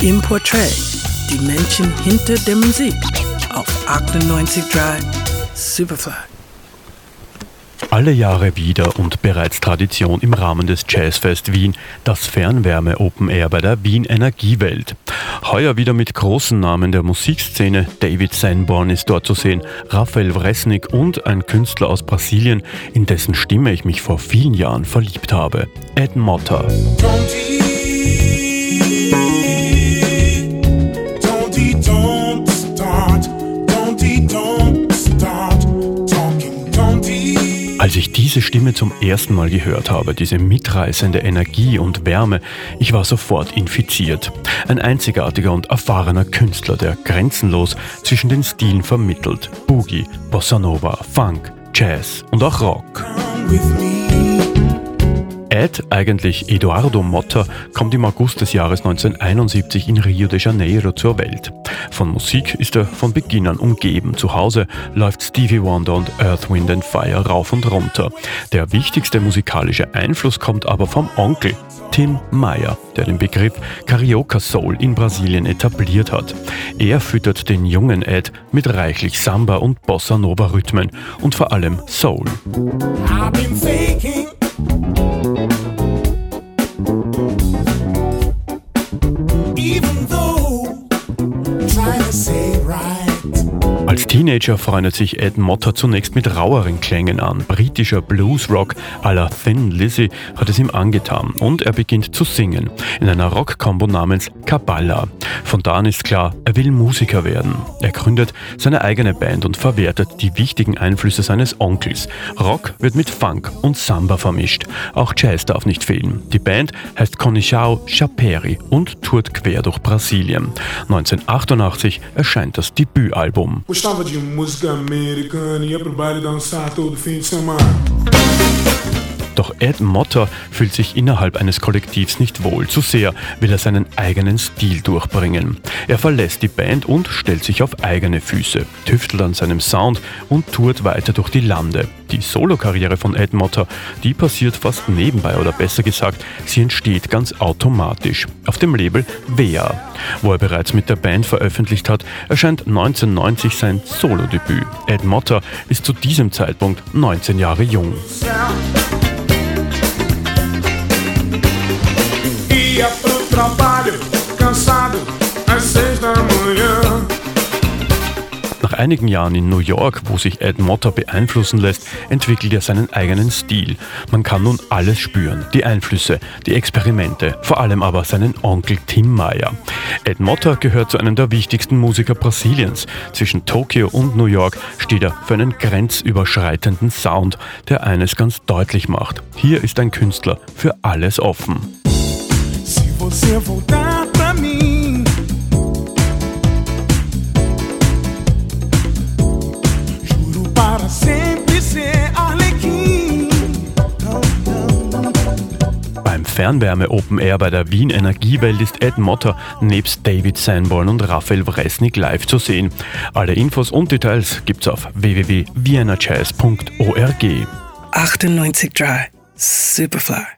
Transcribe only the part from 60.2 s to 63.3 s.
de Janeiro zur Welt. Von Musik ist er von